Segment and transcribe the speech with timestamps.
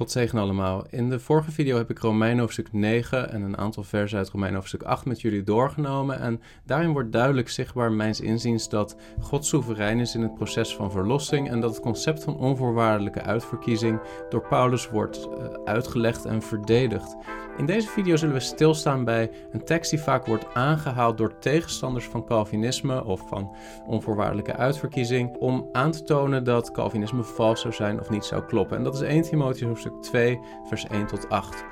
[0.00, 0.86] God zegen allemaal.
[0.90, 4.54] In de vorige video heb ik Romein hoofdstuk 9 en een aantal versen uit Romein
[4.54, 6.20] hoofdstuk 8 met jullie doorgenomen.
[6.20, 10.90] En daarin wordt duidelijk zichtbaar mijns inziens dat God soeverein is in het proces van
[10.90, 17.16] verlossing en dat het concept van onvoorwaardelijke uitverkiezing door Paulus wordt uh, uitgelegd en verdedigd.
[17.56, 22.04] In deze video zullen we stilstaan bij een tekst die vaak wordt aangehaald door tegenstanders
[22.04, 23.56] van Calvinisme of van
[23.86, 28.76] onvoorwaardelijke uitverkiezing om aan te tonen dat Calvinisme vals zou zijn of niet zou kloppen.
[28.76, 31.64] En dat is 1 Timotheus hoofdstuk 2, vers 1 tot 8.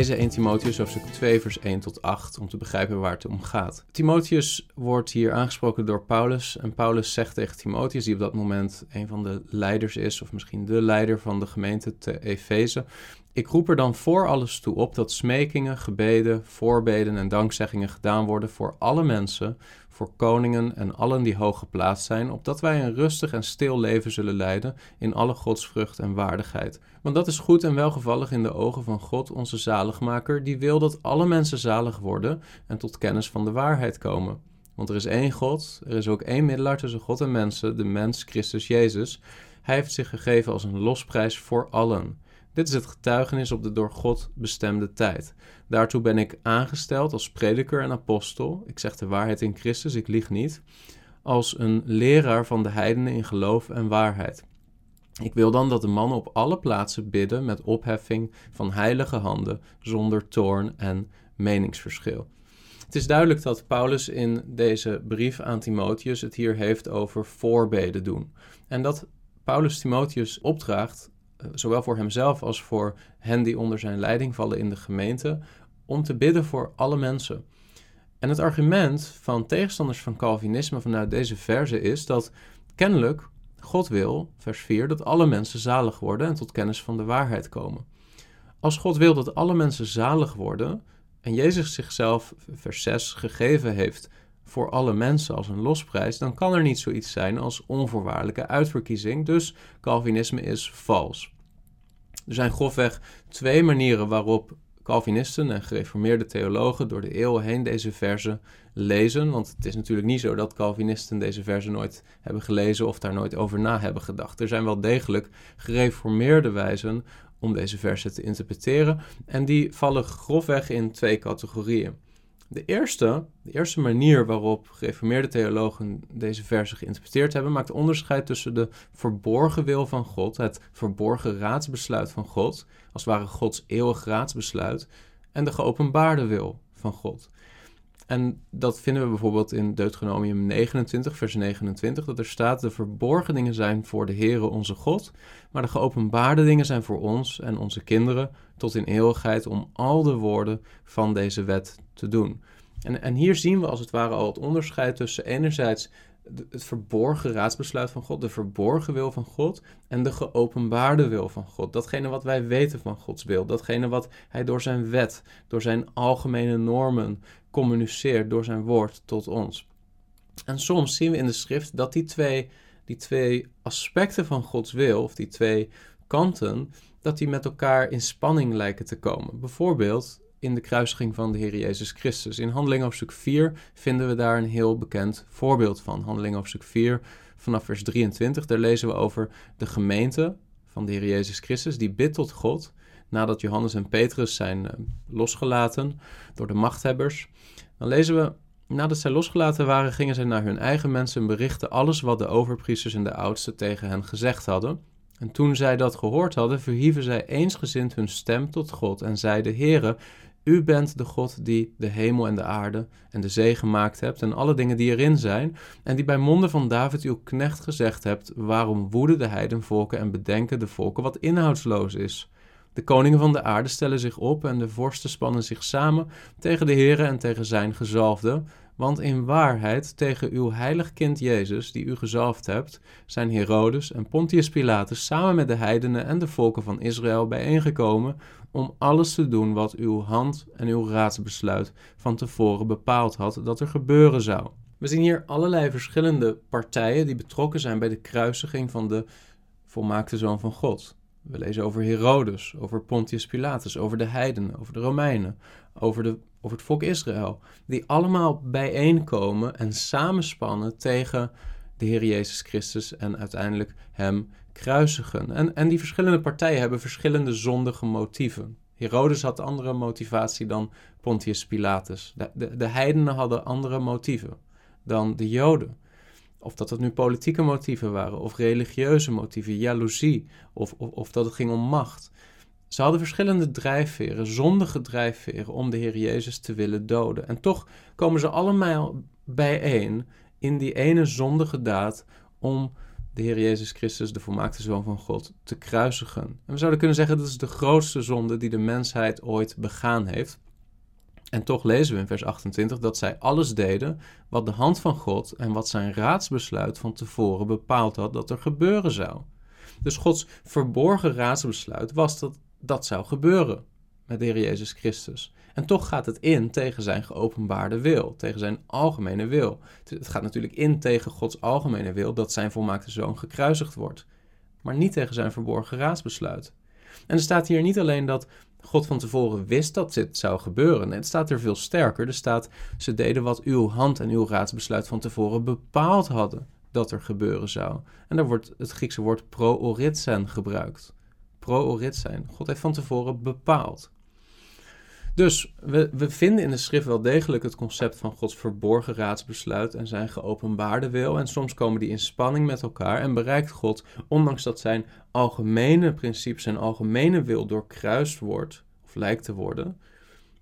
[0.00, 3.42] lezen 1 Timotheus hoofdstuk 2 vers 1 tot 8 om te begrijpen waar het om
[3.42, 3.84] gaat.
[3.90, 8.84] Timotheus wordt hier aangesproken door Paulus en Paulus zegt tegen Timotheus, die op dat moment
[8.92, 12.84] een van de leiders is of misschien de leider van de gemeente te Efeze,
[13.32, 18.24] ik roep er dan voor alles toe op dat smekingen, gebeden, voorbeden en dankzeggingen gedaan
[18.24, 22.94] worden voor alle mensen, voor koningen en allen die hoog geplaatst zijn, opdat wij een
[22.94, 26.80] rustig en stil leven zullen leiden in alle godsvrucht en waardigheid.
[27.02, 30.78] Want dat is goed en welgevallig in de ogen van God, onze zaligmaker, die wil
[30.78, 34.40] dat alle mensen zalig worden en tot kennis van de waarheid komen.
[34.74, 37.84] Want er is één God, er is ook één middelaar tussen God en mensen, de
[37.84, 39.20] mens Christus Jezus.
[39.62, 42.18] Hij heeft zich gegeven als een losprijs voor allen.
[42.52, 45.34] Dit is het getuigenis op de door God bestemde tijd.
[45.68, 48.62] Daartoe ben ik aangesteld als prediker en apostel.
[48.66, 50.62] Ik zeg de waarheid in Christus, ik lieg niet.
[51.22, 54.44] Als een leraar van de heidenen in geloof en waarheid.
[55.22, 59.60] Ik wil dan dat de mannen op alle plaatsen bidden met opheffing van heilige handen,
[59.80, 62.26] zonder toorn en meningsverschil.
[62.84, 68.04] Het is duidelijk dat Paulus in deze brief aan Timotheus het hier heeft over voorbeden
[68.04, 68.32] doen.
[68.68, 69.06] En dat
[69.44, 71.10] Paulus Timotheus opdraagt
[71.54, 75.38] zowel voor hemzelf als voor hen die onder zijn leiding vallen in de gemeente,
[75.86, 77.44] om te bidden voor alle mensen.
[78.18, 82.32] En het argument van tegenstanders van Calvinisme vanuit deze verse is dat
[82.74, 83.28] kennelijk
[83.60, 87.48] God wil, vers 4, dat alle mensen zalig worden en tot kennis van de waarheid
[87.48, 87.84] komen.
[88.60, 90.82] Als God wil dat alle mensen zalig worden
[91.20, 94.08] en Jezus zichzelf, vers 6, gegeven heeft
[94.50, 99.26] voor alle mensen als een losprijs, dan kan er niet zoiets zijn als onvoorwaardelijke uitverkiezing.
[99.26, 101.32] Dus Calvinisme is vals.
[102.26, 107.92] Er zijn grofweg twee manieren waarop Calvinisten en gereformeerde theologen door de eeuwen heen deze
[107.92, 108.40] verzen
[108.74, 109.30] lezen.
[109.30, 113.14] Want het is natuurlijk niet zo dat Calvinisten deze verzen nooit hebben gelezen of daar
[113.14, 114.40] nooit over na hebben gedacht.
[114.40, 117.04] Er zijn wel degelijk gereformeerde wijzen
[117.38, 119.00] om deze versen te interpreteren.
[119.26, 121.94] En die vallen grofweg in twee categorieën.
[122.52, 128.54] De eerste, de eerste manier waarop gereformeerde theologen deze versen geïnterpreteerd hebben, maakt onderscheid tussen
[128.54, 134.04] de verborgen wil van God, het verborgen raadsbesluit van God, als het ware Gods eeuwig
[134.04, 134.88] raadsbesluit,
[135.32, 137.30] en de geopenbaarde wil van God.
[138.10, 143.34] En dat vinden we bijvoorbeeld in Deuteronomium 29, vers 29, dat er staat: De verborgen
[143.34, 145.12] dingen zijn voor de Heere onze God,
[145.50, 150.02] maar de geopenbaarde dingen zijn voor ons en onze kinderen tot in eeuwigheid om al
[150.02, 152.42] de woorden van deze wet te doen.
[152.82, 155.90] En, en hier zien we als het ware al het onderscheid tussen enerzijds
[156.50, 161.46] het verborgen raadsbesluit van God, de verborgen wil van God en de geopenbaarde wil van
[161.46, 161.72] God.
[161.72, 165.94] Datgene wat wij weten van Gods wil, datgene wat Hij door zijn wet, door zijn
[165.94, 169.68] algemene normen communiceert, door zijn woord tot ons.
[170.44, 172.50] En soms zien we in de schrift dat die twee,
[172.84, 175.68] die twee aspecten van Gods wil, of die twee
[176.06, 179.40] kanten, dat die met elkaar in spanning lijken te komen.
[179.40, 182.38] Bijvoorbeeld in de kruisiging van de Heer Jezus Christus.
[182.38, 186.02] In Handelingen hoofdstuk 4 vinden we daar een heel bekend voorbeeld van.
[186.02, 187.00] Handelingen hoofdstuk 4
[187.36, 190.36] vanaf vers 23, daar lezen we over de gemeente
[190.66, 192.72] van de Heer Jezus Christus, die bidt tot God
[193.08, 194.70] nadat Johannes en Petrus zijn uh,
[195.08, 196.00] losgelaten
[196.34, 197.28] door de machthebbers.
[197.78, 198.32] Dan lezen we,
[198.66, 202.26] nadat zij losgelaten waren, gingen zij naar hun eigen mensen en berichten alles wat de
[202.26, 204.80] overpriesters en de oudsten tegen hen gezegd hadden.
[205.18, 209.56] En toen zij dat gehoord hadden, verhieven zij eensgezind hun stem tot God en zeiden:
[209.56, 209.96] Heere,
[210.50, 214.22] u bent de God die de hemel en de aarde en de zee gemaakt hebt
[214.22, 218.04] en alle dingen die erin zijn, en die bij monden van David uw knecht gezegd
[218.04, 222.30] hebt: Waarom woeden de heidenvolken en bedenken de volken wat inhoudsloos is?
[222.72, 226.08] De koningen van de aarde stellen zich op en de vorsten spannen zich samen
[226.38, 228.42] tegen de Heere en tegen zijn gezalfde,
[228.80, 234.08] want in waarheid tegen uw heilig kind Jezus, die u gezalfd hebt, zijn Herodes en
[234.08, 238.16] Pontius Pilatus samen met de heidenen en de volken van Israël bijeengekomen
[238.50, 243.60] om alles te doen wat uw hand en uw raadsbesluit van tevoren bepaald had dat
[243.60, 244.48] er gebeuren zou.
[244.78, 249.04] We zien hier allerlei verschillende partijen die betrokken zijn bij de kruisiging van de
[249.66, 250.96] volmaakte Zoon van God.
[251.22, 255.38] We lezen over Herodes, over Pontius Pilatus, over de heidenen, over de Romeinen,
[255.74, 257.40] over, de, over het volk Israël.
[257.66, 261.30] Die allemaal bijeenkomen en samenspannen tegen
[261.80, 265.30] de Heer Jezus Christus en uiteindelijk hem kruisigen.
[265.30, 268.56] En, en die verschillende partijen hebben verschillende zondige motieven.
[268.74, 272.12] Herodes had andere motivatie dan Pontius Pilatus.
[272.16, 274.36] De, de, de heidenen hadden andere motieven
[274.82, 275.76] dan de Joden.
[276.38, 281.24] Of dat het nu politieke motieven waren, of religieuze motieven, jaloezie, of, of, of dat
[281.24, 282.10] het ging om macht.
[282.68, 287.28] Ze hadden verschillende drijfveren, zondige drijfveren, om de Heer Jezus te willen doden.
[287.28, 290.06] En toch komen ze allemaal bijeen
[290.40, 292.04] in die ene zondige daad
[292.38, 292.72] om
[293.14, 296.22] de Heer Jezus Christus, de volmaakte Zoon van God, te kruisigen.
[296.22, 300.06] En we zouden kunnen zeggen dat is de grootste zonde die de mensheid ooit begaan
[300.06, 300.38] heeft.
[301.30, 304.94] En toch lezen we in vers 28 dat zij alles deden wat de hand van
[304.94, 309.20] God en wat zijn raadsbesluit van tevoren bepaald had dat er gebeuren zou.
[309.82, 313.64] Dus Gods verborgen raadsbesluit was dat dat zou gebeuren
[314.06, 315.32] met de Heer Jezus Christus.
[315.54, 319.58] En toch gaat het in tegen zijn geopenbaarde wil, tegen zijn algemene wil.
[319.84, 324.06] Het gaat natuurlijk in tegen Gods algemene wil dat zijn volmaakte zoon gekruisigd wordt,
[324.60, 326.52] maar niet tegen zijn verborgen raadsbesluit.
[327.06, 328.26] En er staat hier niet alleen dat
[328.60, 330.90] God van tevoren wist dat dit zou gebeuren.
[330.90, 332.06] Het staat er veel sterker.
[332.06, 332.48] Er staat,
[332.78, 337.48] ze deden wat uw hand en uw raadsbesluit van tevoren bepaald hadden dat er gebeuren
[337.48, 337.80] zou.
[338.08, 340.94] En daar wordt het Griekse woord pro-oritsen gebruikt.
[341.38, 342.26] Pro-oritsen.
[342.32, 343.90] God heeft van tevoren bepaald.
[345.14, 349.74] Dus we, we vinden in de schrift wel degelijk het concept van Gods verborgen raadsbesluit
[349.74, 351.18] en zijn geopenbaarde wil.
[351.18, 355.94] En soms komen die in spanning met elkaar en bereikt God, ondanks dat zijn algemene
[355.94, 359.78] principes en algemene wil doorkruist wordt, of lijkt te worden,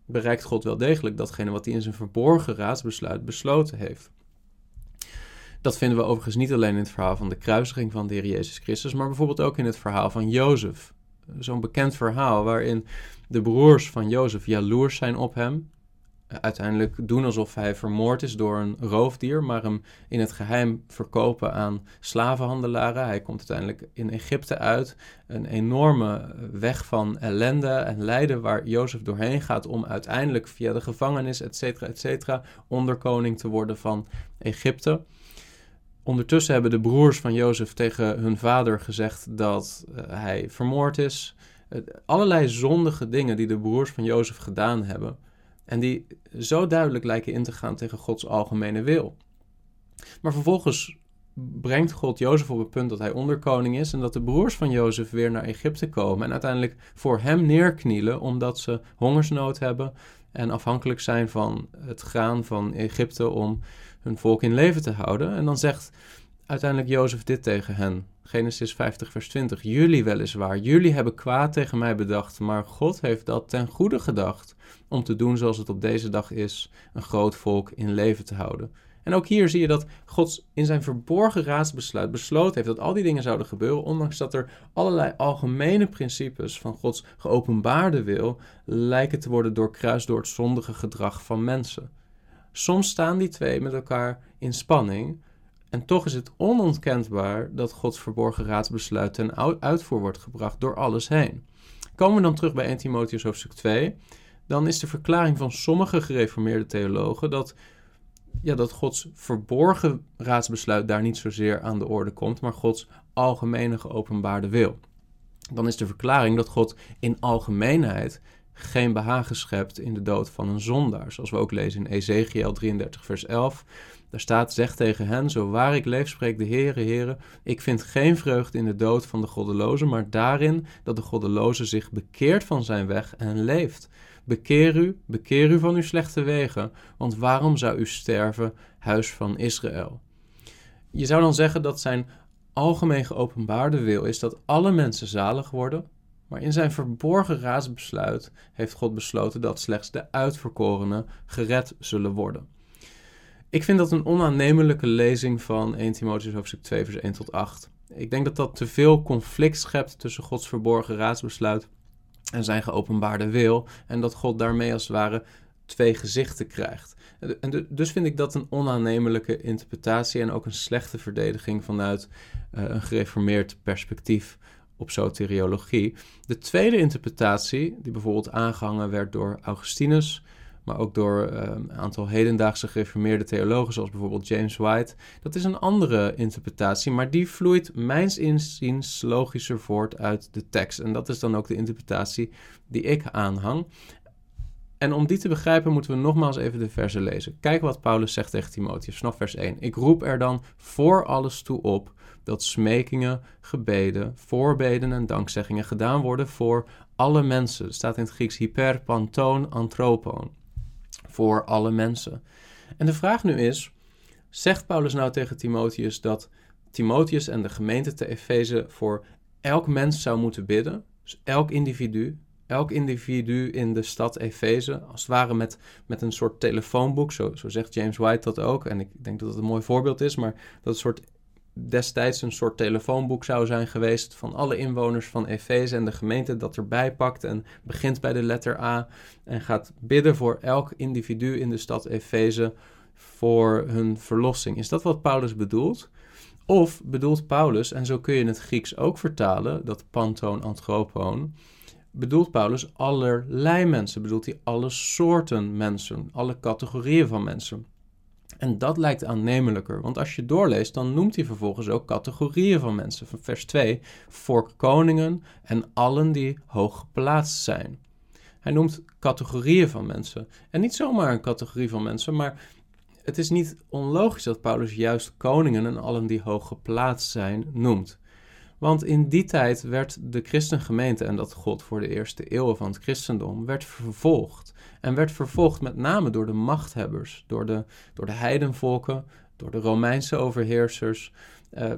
[0.06, 4.11] bereikt God wel degelijk datgene wat hij in zijn verborgen raadsbesluit besloten heeft.
[5.61, 8.26] Dat vinden we overigens niet alleen in het verhaal van de kruisiging van de Heer
[8.26, 10.93] Jezus Christus, maar bijvoorbeeld ook in het verhaal van Jozef.
[11.38, 12.86] Zo'n bekend verhaal waarin
[13.28, 15.70] de broers van Jozef jaloers zijn op hem.
[16.40, 21.52] Uiteindelijk doen alsof hij vermoord is door een roofdier, maar hem in het geheim verkopen
[21.52, 23.04] aan slavenhandelaren.
[23.04, 24.96] Hij komt uiteindelijk in Egypte uit.
[25.26, 30.80] Een enorme weg van ellende en lijden waar Jozef doorheen gaat om uiteindelijk via de
[30.80, 34.06] gevangenis, et cetera, et cetera, onderkoning te worden van
[34.38, 35.00] Egypte.
[36.08, 41.37] Ondertussen hebben de broers van Jozef tegen hun vader gezegd dat uh, hij vermoord is
[42.06, 45.19] allerlei zondige dingen die de broers van Jozef gedaan hebben.
[45.64, 46.06] En die
[46.38, 49.16] zo duidelijk lijken in te gaan tegen Gods algemene wil.
[50.22, 50.96] Maar vervolgens
[51.60, 54.70] brengt God Jozef op het punt dat hij onderkoning is en dat de broers van
[54.70, 59.93] Jozef weer naar Egypte komen en uiteindelijk voor hem neerknielen omdat ze hongersnood hebben
[60.32, 63.61] en afhankelijk zijn van het graan van Egypte om
[64.00, 65.35] hun volk in leven te houden.
[65.37, 65.91] En dan zegt
[66.47, 68.06] uiteindelijk Jozef dit tegen hen.
[68.23, 69.62] Genesis 50, vers 20.
[69.62, 74.56] Jullie weliswaar, jullie hebben kwaad tegen mij bedacht, maar God heeft dat ten goede gedacht
[74.89, 78.35] om te doen zoals het op deze dag is, een groot volk in leven te
[78.35, 78.73] houden.
[79.03, 82.93] En ook hier zie je dat God in zijn verborgen raadsbesluit besloten heeft dat al
[82.93, 89.21] die dingen zouden gebeuren, ondanks dat er allerlei algemene principes van Gods geopenbaarde wil lijken
[89.21, 91.91] te worden doorkruist door het zondige gedrag van mensen.
[92.53, 95.21] Soms staan die twee met elkaar in spanning,
[95.71, 101.09] en toch is het onontkenbaar dat Gods verborgen raadsbesluit ten uitvoer wordt gebracht door alles
[101.09, 101.47] heen.
[101.95, 103.97] Komen we dan terug bij 1 Timotheus hoofdstuk 2,
[104.47, 107.55] dan is de verklaring van sommige gereformeerde theologen dat,
[108.43, 113.78] ja, dat Gods verborgen raadsbesluit daar niet zozeer aan de orde komt, maar Gods algemene
[113.78, 114.78] geopenbaarde wil.
[115.52, 118.21] Dan is de verklaring dat God in algemeenheid
[118.59, 121.12] geen behagen schept in de dood van een zondaar.
[121.12, 123.65] Zoals we ook lezen in Ezekiel 33, vers 11.
[124.11, 127.83] Daar staat, zeg tegen hen, zo waar ik leef, spreekt de Heere, Heere, ik vind
[127.83, 132.45] geen vreugde in de dood van de goddeloze, maar daarin dat de goddeloze zich bekeert
[132.45, 133.88] van zijn weg en leeft.
[134.25, 139.38] Bekeer u, bekeer u van uw slechte wegen, want waarom zou u sterven, huis van
[139.38, 140.00] Israël?
[140.91, 142.07] Je zou dan zeggen dat zijn
[142.53, 145.88] algemeen geopenbaarde wil is dat alle mensen zalig worden,
[146.28, 152.49] maar in zijn verborgen raadsbesluit heeft God besloten dat slechts de uitverkorenen gered zullen worden.
[153.50, 157.70] Ik vind dat een onaannemelijke lezing van 1 Timotheus hoofdstuk 2 vers 1 tot 8.
[157.94, 161.68] Ik denk dat dat te veel conflict schept tussen Gods verborgen raadsbesluit
[162.32, 163.68] en zijn geopenbaarde wil.
[163.87, 165.25] En dat God daarmee als het ware
[165.66, 166.97] twee gezichten krijgt.
[167.40, 172.08] En dus vind ik dat een onaannemelijke interpretatie en ook een slechte verdediging vanuit
[172.54, 174.38] uh, een gereformeerd perspectief
[174.78, 175.94] op soteriologie.
[176.26, 180.23] De tweede interpretatie, die bijvoorbeeld aangehangen werd door Augustinus,
[180.68, 184.94] maar ook door eh, een aantal hedendaagse gereformeerde theologen, zoals bijvoorbeeld James White.
[185.23, 190.78] Dat is een andere interpretatie, maar die vloeit mijns inziens logischer voort uit de tekst.
[190.78, 192.30] En dat is dan ook de interpretatie
[192.66, 193.66] die ik aanhang.
[194.78, 197.37] En om die te begrijpen moeten we nogmaals even de versen lezen.
[197.40, 199.56] Kijk wat Paulus zegt tegen Timotheus vanaf vers 1.
[199.61, 201.92] Ik roep er dan voor alles toe op
[202.23, 206.66] dat smekingen, gebeden, voorbeden en dankzeggingen gedaan worden voor
[206.97, 207.75] alle mensen.
[207.75, 210.30] Staat in het Grieks hyper, pantoon, anthropon.
[211.08, 212.23] Voor alle mensen.
[212.76, 213.73] En de vraag nu is,
[214.30, 216.28] zegt Paulus nou tegen Timotheus dat
[216.70, 219.04] Timotheus en de gemeente te Efeze voor
[219.40, 220.85] elk mens zou moeten bidden?
[221.02, 222.18] Dus elk individu,
[222.49, 227.35] elk individu in de stad Efeze, als het ware met, met een soort telefoonboek, zo,
[227.35, 230.17] zo zegt James White dat ook, en ik denk dat het een mooi voorbeeld is,
[230.17, 231.00] maar dat soort
[231.52, 236.37] destijds een soort telefoonboek zou zijn geweest van alle inwoners van Efeze en de gemeente
[236.37, 238.88] dat erbij pakt en begint bij de letter A
[239.25, 242.55] en gaat bidden voor elk individu in de stad Efeze
[242.95, 244.57] voor hun verlossing.
[244.57, 245.90] Is dat wat Paulus bedoelt?
[246.47, 251.35] Of bedoelt Paulus, en zo kun je het Grieks ook vertalen, dat pantoon anthropon,
[251.90, 257.66] bedoelt Paulus allerlei mensen, bedoelt hij alle soorten mensen, alle categorieën van mensen.
[258.38, 262.75] En dat lijkt aannemelijker, want als je doorleest, dan noemt hij vervolgens ook categorieën van
[262.75, 263.07] mensen.
[263.07, 267.78] Van vers 2, voor koningen en allen die hoog geplaatst zijn.
[268.40, 270.28] Hij noemt categorieën van mensen.
[270.50, 272.50] En niet zomaar een categorie van mensen, maar
[273.04, 277.99] het is niet onlogisch dat Paulus juist koningen en allen die hoog geplaatst zijn noemt.
[278.59, 282.67] Want in die tijd werd de christengemeente, en dat God voor de eerste eeuwen van
[282.67, 284.55] het christendom, werd vervolgd.
[284.81, 289.05] En werd vervolgd met name door de machthebbers, door de, door de heidenvolken,
[289.37, 291.12] door de Romeinse overheersers.
[291.53, 291.73] Uh,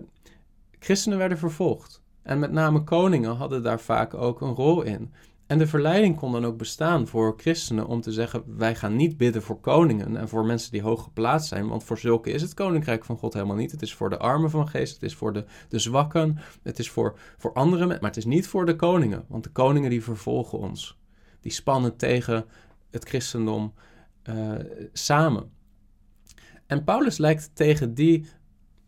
[0.79, 2.03] christenen werden vervolgd.
[2.23, 5.13] En met name koningen hadden daar vaak ook een rol in.
[5.51, 9.17] En de verleiding kon dan ook bestaan voor christenen om te zeggen: wij gaan niet
[9.17, 12.55] bidden voor koningen en voor mensen die hoog geplaatst zijn, want voor zulke is het
[12.55, 13.71] koninkrijk van God helemaal niet.
[13.71, 16.91] Het is voor de armen van geest, het is voor de, de zwakken, het is
[16.91, 20.59] voor, voor anderen, maar het is niet voor de koningen, want de koningen die vervolgen
[20.59, 20.99] ons.
[21.41, 22.45] Die spannen tegen
[22.91, 23.75] het christendom
[24.25, 24.55] uh,
[24.93, 25.51] samen.
[26.67, 28.27] En Paulus lijkt tegen die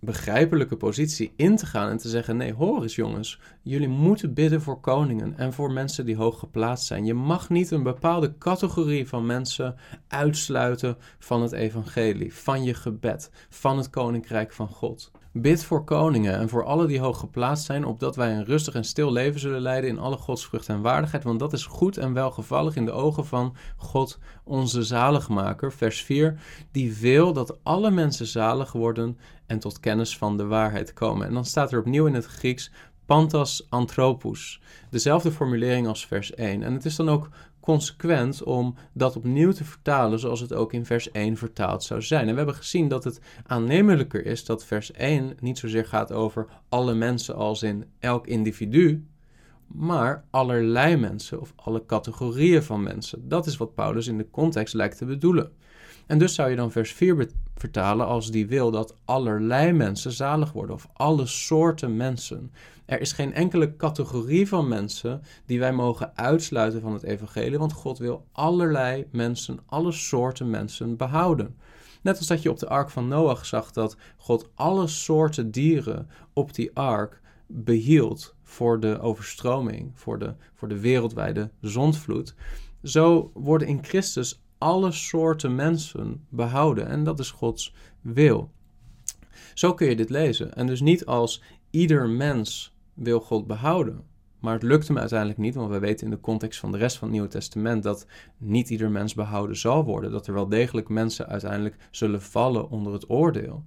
[0.04, 4.62] begrijpelijke positie in te gaan en te zeggen: nee, hoor eens jongens, jullie moeten bidden
[4.62, 7.04] voor koningen en voor mensen die hoog geplaatst zijn.
[7.04, 9.76] Je mag niet een bepaalde categorie van mensen
[10.09, 15.11] uitsluiten van het evangelie, van je gebed, van het koninkrijk van God.
[15.35, 18.85] Bid voor koningen en voor alle die hoog geplaatst zijn, opdat wij een rustig en
[18.85, 22.77] stil leven zullen leiden in alle godsvrucht en waardigheid, want dat is goed en welgevallig
[22.77, 25.73] in de ogen van God, onze zaligmaker.
[25.73, 30.93] Vers 4, die wil dat alle mensen zalig worden en tot kennis van de waarheid
[30.93, 31.27] komen.
[31.27, 32.71] En dan staat er opnieuw in het Grieks
[33.07, 34.61] pantas anthropos,
[34.91, 36.62] dezelfde formulering als vers 1.
[36.62, 37.29] En het is dan ook
[37.62, 42.23] consequent om dat opnieuw te vertalen zoals het ook in vers 1 vertaald zou zijn.
[42.23, 46.47] En we hebben gezien dat het aannemelijker is dat vers 1 niet zozeer gaat over
[46.69, 49.07] alle mensen als in elk individu,
[49.66, 53.28] maar allerlei mensen of alle categorieën van mensen.
[53.28, 55.52] Dat is wat Paulus in de context lijkt te bedoelen.
[56.07, 60.52] En dus zou je dan vers 4 vertalen als die wil dat allerlei mensen zalig
[60.52, 62.50] worden of alle soorten mensen.
[62.93, 67.73] Er is geen enkele categorie van mensen die wij mogen uitsluiten van het evangelie, want
[67.73, 71.57] God wil allerlei mensen, alle soorten mensen behouden.
[72.03, 76.09] Net als dat je op de ark van Noach zag dat God alle soorten dieren
[76.33, 82.35] op die ark behield voor de overstroming, voor de, voor de wereldwijde zondvloed.
[82.83, 88.51] Zo worden in Christus alle soorten mensen behouden en dat is Gods wil.
[89.55, 90.55] Zo kun je dit lezen.
[90.55, 94.05] En dus niet als ieder mens wil God behouden.
[94.39, 96.97] Maar het lukt hem uiteindelijk niet, want we weten in de context van de rest
[96.97, 98.07] van het Nieuwe Testament dat
[98.39, 100.11] niet ieder mens behouden zal worden.
[100.11, 103.65] Dat er wel degelijk mensen uiteindelijk zullen vallen onder het oordeel.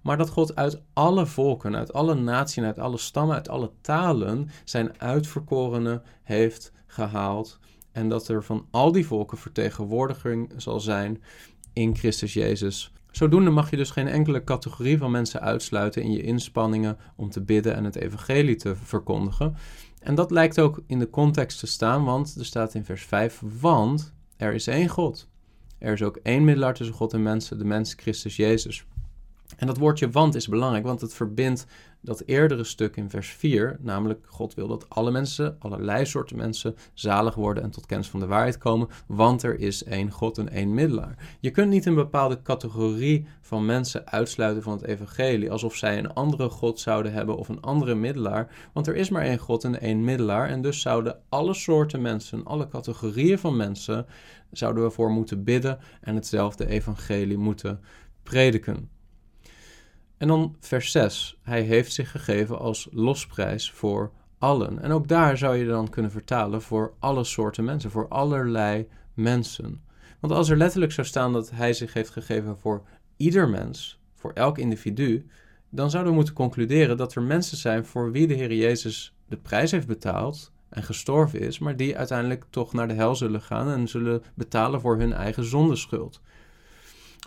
[0.00, 4.48] Maar dat God uit alle volken, uit alle naties, uit alle stammen, uit alle talen
[4.64, 7.58] zijn uitverkorenen heeft gehaald.
[7.92, 11.22] En dat er van al die volken vertegenwoordiging zal zijn
[11.72, 16.22] in Christus Jezus Zodoende mag je dus geen enkele categorie van mensen uitsluiten in je
[16.22, 19.56] inspanningen om te bidden en het evangelie te verkondigen.
[20.00, 23.42] En dat lijkt ook in de context te staan, want er staat in vers 5,
[23.60, 25.28] want er is één God.
[25.78, 28.84] Er is ook één middelaar tussen God en mensen, de mens Christus Jezus.
[29.56, 31.66] En dat woordje want is belangrijk, want het verbindt
[32.04, 36.74] dat eerdere stuk in vers 4, namelijk God wil dat alle mensen, allerlei soorten mensen,
[36.94, 40.48] zalig worden en tot kennis van de waarheid komen, want er is één God en
[40.48, 41.36] één middelaar.
[41.40, 46.14] Je kunt niet een bepaalde categorie van mensen uitsluiten van het evangelie, alsof zij een
[46.14, 49.80] andere God zouden hebben of een andere middelaar, want er is maar één God en
[49.80, 54.06] één middelaar en dus zouden alle soorten mensen, alle categorieën van mensen,
[54.52, 57.80] zouden we voor moeten bidden en hetzelfde evangelie moeten
[58.22, 58.90] prediken.
[60.22, 61.38] En dan vers 6.
[61.42, 64.82] Hij heeft zich gegeven als losprijs voor allen.
[64.82, 69.82] En ook daar zou je dan kunnen vertalen voor alle soorten mensen, voor allerlei mensen.
[70.20, 72.82] Want als er letterlijk zou staan dat hij zich heeft gegeven voor
[73.16, 75.26] ieder mens, voor elk individu,
[75.70, 79.36] dan zouden we moeten concluderen dat er mensen zijn voor wie de Heer Jezus de
[79.36, 83.68] prijs heeft betaald en gestorven is, maar die uiteindelijk toch naar de hel zullen gaan
[83.68, 86.20] en zullen betalen voor hun eigen zondeschuld.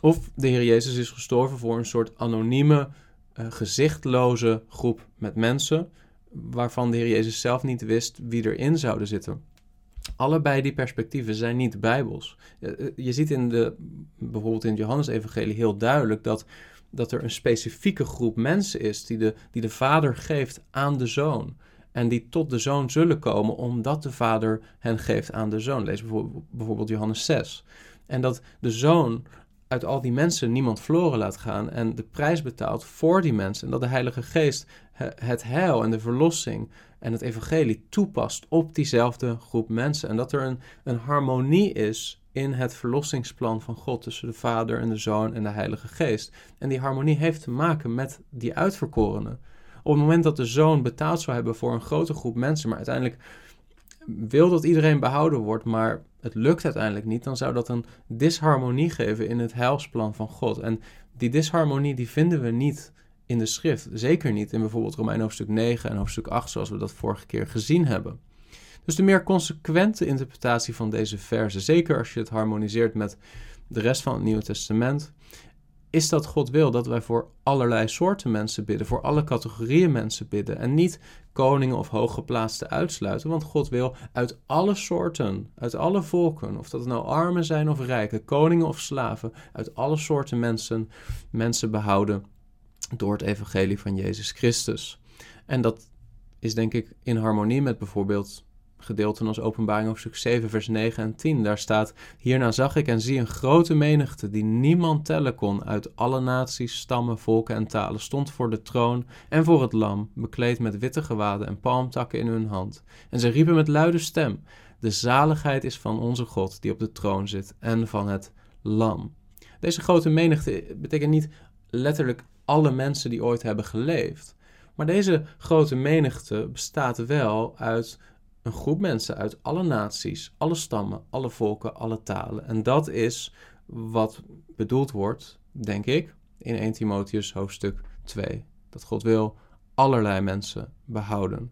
[0.05, 2.89] Of de Heer Jezus is gestorven voor een soort anonieme,
[3.39, 5.89] uh, gezichtloze groep met mensen,
[6.31, 9.43] waarvan de Heer Jezus zelf niet wist wie erin zouden zitten.
[10.15, 12.37] Allebei die perspectieven zijn niet bijbels.
[12.59, 13.73] Eh, eh, je ziet in de,
[14.17, 16.45] bijvoorbeeld in het Johannes-evangelie heel duidelijk dat,
[16.89, 21.07] dat er een specifieke groep mensen is die de, die de vader geeft aan de
[21.07, 21.57] zoon.
[21.91, 25.83] En die tot de zoon zullen komen omdat de vader hen geeft aan de zoon.
[25.83, 26.03] Lees
[26.51, 27.63] bijvoorbeeld Johannes 6.
[28.05, 29.25] En dat de zoon
[29.75, 33.65] uit al die mensen niemand verloren laat gaan en de prijs betaalt voor die mensen.
[33.65, 34.67] En dat de Heilige Geest
[35.15, 40.09] het heil en de verlossing en het evangelie toepast op diezelfde groep mensen.
[40.09, 44.79] En dat er een, een harmonie is in het verlossingsplan van God tussen de Vader
[44.79, 46.31] en de Zoon en de Heilige Geest.
[46.57, 49.39] En die harmonie heeft te maken met die uitverkorenen.
[49.83, 52.77] Op het moment dat de Zoon betaald zou hebben voor een grote groep mensen, maar
[52.77, 53.17] uiteindelijk
[54.05, 58.89] wil dat iedereen behouden wordt, maar het lukt uiteindelijk niet, dan zou dat een disharmonie
[58.89, 60.59] geven in het heilsplan van God.
[60.59, 60.79] En
[61.17, 62.91] die disharmonie die vinden we niet
[63.25, 63.89] in de schrift.
[63.93, 67.47] Zeker niet in bijvoorbeeld Romein hoofdstuk 9 en hoofdstuk 8, zoals we dat vorige keer
[67.47, 68.19] gezien hebben.
[68.85, 73.17] Dus de meer consequente interpretatie van deze versen, zeker als je het harmoniseert met
[73.67, 75.13] de rest van het Nieuwe Testament,
[75.95, 80.27] is dat God wil dat wij voor allerlei soorten mensen bidden, voor alle categorieën mensen
[80.27, 80.99] bidden en niet
[81.31, 86.85] koningen of hooggeplaatsten uitsluiten, want God wil uit alle soorten, uit alle volken, of dat
[86.85, 90.89] nou armen zijn of rijken, koningen of slaven, uit alle soorten mensen,
[91.29, 92.23] mensen behouden
[92.97, 95.01] door het evangelie van Jezus Christus.
[95.45, 95.89] En dat
[96.39, 98.45] is denk ik in harmonie met bijvoorbeeld
[98.77, 101.43] gedeelten als openbaring hoofdstuk 7 vers 9 en 10.
[101.43, 105.95] Daar staat, hierna zag ik en zie een grote menigte die niemand tellen kon uit
[105.95, 110.59] alle naties, stammen, volken en talen, stond voor de troon en voor het lam, bekleed
[110.59, 112.83] met witte gewaden en palmtakken in hun hand.
[113.09, 114.43] En ze riepen met luide stem,
[114.79, 119.13] de zaligheid is van onze God die op de troon zit en van het lam.
[119.59, 121.29] Deze grote menigte betekent niet
[121.69, 124.35] letterlijk alle mensen die ooit hebben geleefd.
[124.75, 127.99] Maar deze grote menigte bestaat wel uit
[128.45, 132.47] een groep mensen uit alle naties, alle stammen, alle volken, alle talen.
[132.47, 133.33] En dat is
[133.65, 134.21] wat
[134.55, 138.45] bedoeld wordt, denk ik, in 1 Timotheus hoofdstuk 2.
[138.69, 139.35] Dat God wil
[139.73, 141.51] allerlei mensen behouden.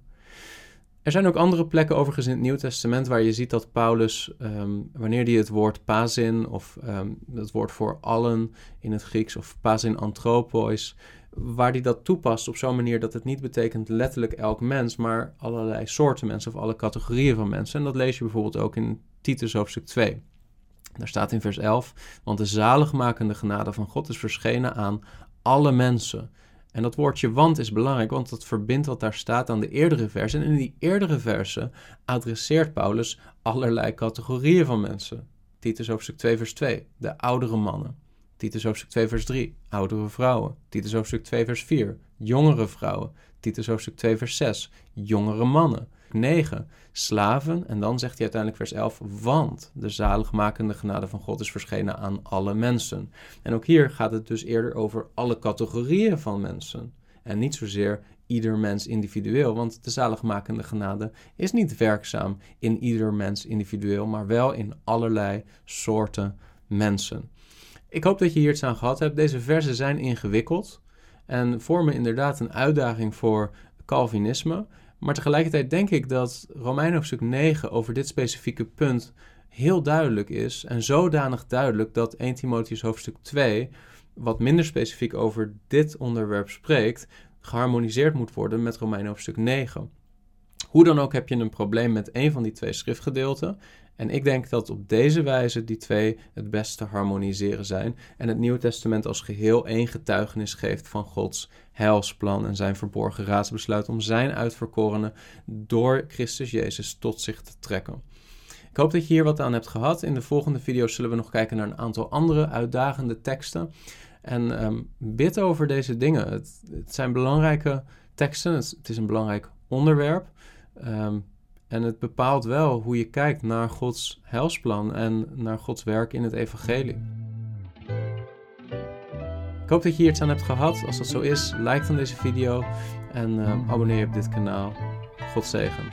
[1.01, 4.33] Er zijn ook andere plekken overigens in het Nieuw Testament waar je ziet dat Paulus,
[4.39, 9.35] ehm, wanneer hij het woord pazin of um, het woord voor allen in het Grieks
[9.35, 10.95] of pazin anthropois,
[11.35, 15.33] waar hij dat toepast op zo'n manier dat het niet betekent letterlijk elk mens, maar
[15.37, 17.79] allerlei soorten mensen of alle categorieën van mensen.
[17.79, 20.21] En dat lees je bijvoorbeeld ook in Titus hoofdstuk 2.
[20.97, 21.93] Daar staat in vers 11,
[22.23, 25.01] want de zaligmakende genade van God is verschenen aan
[25.41, 26.31] alle mensen.
[26.71, 30.09] En dat woordje want is belangrijk, want dat verbindt wat daar staat aan de eerdere
[30.09, 30.41] versen.
[30.41, 31.71] En in die eerdere versen
[32.05, 35.27] adresseert Paulus allerlei categorieën van mensen.
[35.59, 38.02] Titus hoofdstuk 2 vers 2, de oudere mannen.
[38.43, 40.55] Titus hoofdstuk 2 vers 3, oudere vrouwen.
[40.69, 43.11] Titus hoofdstuk 2 vers 4, jongere vrouwen.
[43.39, 45.87] Titus hoofdstuk 2 vers 6, jongere mannen.
[46.11, 47.67] 9, slaven.
[47.67, 51.97] En dan zegt hij uiteindelijk vers 11, want de zaligmakende genade van God is verschenen
[51.97, 53.11] aan alle mensen.
[53.41, 56.93] En ook hier gaat het dus eerder over alle categorieën van mensen.
[57.23, 63.13] En niet zozeer ieder mens individueel, want de zaligmakende genade is niet werkzaam in ieder
[63.13, 67.29] mens individueel, maar wel in allerlei soorten mensen.
[67.93, 69.15] Ik hoop dat je hier iets aan gehad hebt.
[69.15, 70.81] Deze versen zijn ingewikkeld
[71.25, 73.51] en vormen inderdaad een uitdaging voor
[73.85, 74.65] Calvinisme.
[74.99, 79.13] Maar tegelijkertijd denk ik dat Romein hoofdstuk 9 over dit specifieke punt
[79.49, 80.65] heel duidelijk is.
[80.65, 83.69] En zodanig duidelijk dat 1 Timotheus hoofdstuk 2,
[84.13, 87.07] wat minder specifiek over dit onderwerp spreekt,
[87.39, 89.89] geharmoniseerd moet worden met Romein hoofdstuk 9.
[90.73, 93.59] Hoe dan ook heb je een probleem met een van die twee schriftgedeelten.
[93.95, 98.37] En ik denk dat op deze wijze die twee het beste harmoniseren zijn en het
[98.37, 103.99] Nieuwe Testament als geheel één getuigenis geeft van Gods heilsplan en zijn verborgen raadsbesluit om
[103.99, 105.13] zijn uitverkorenen
[105.45, 108.01] door Christus Jezus tot zich te trekken.
[108.71, 110.03] Ik hoop dat je hier wat aan hebt gehad.
[110.03, 113.71] In de volgende video's zullen we nog kijken naar een aantal andere uitdagende teksten.
[114.21, 116.27] En um, bid over deze dingen.
[116.29, 117.83] Het, zijn belangrijke
[118.15, 120.31] teksten, het, is een belangrijk onderwerp.
[120.87, 121.25] Um,
[121.67, 126.23] en het bepaalt wel hoe je kijkt naar Gods heilsplan en naar Gods werk in
[126.23, 126.97] het evangelie.
[129.63, 130.83] Ik hoop dat je hier iets aan hebt gehad.
[130.85, 132.63] Als dat zo is, like dan deze video
[133.11, 134.73] en uh, abonneer je op dit kanaal.
[135.33, 135.83] God zegen.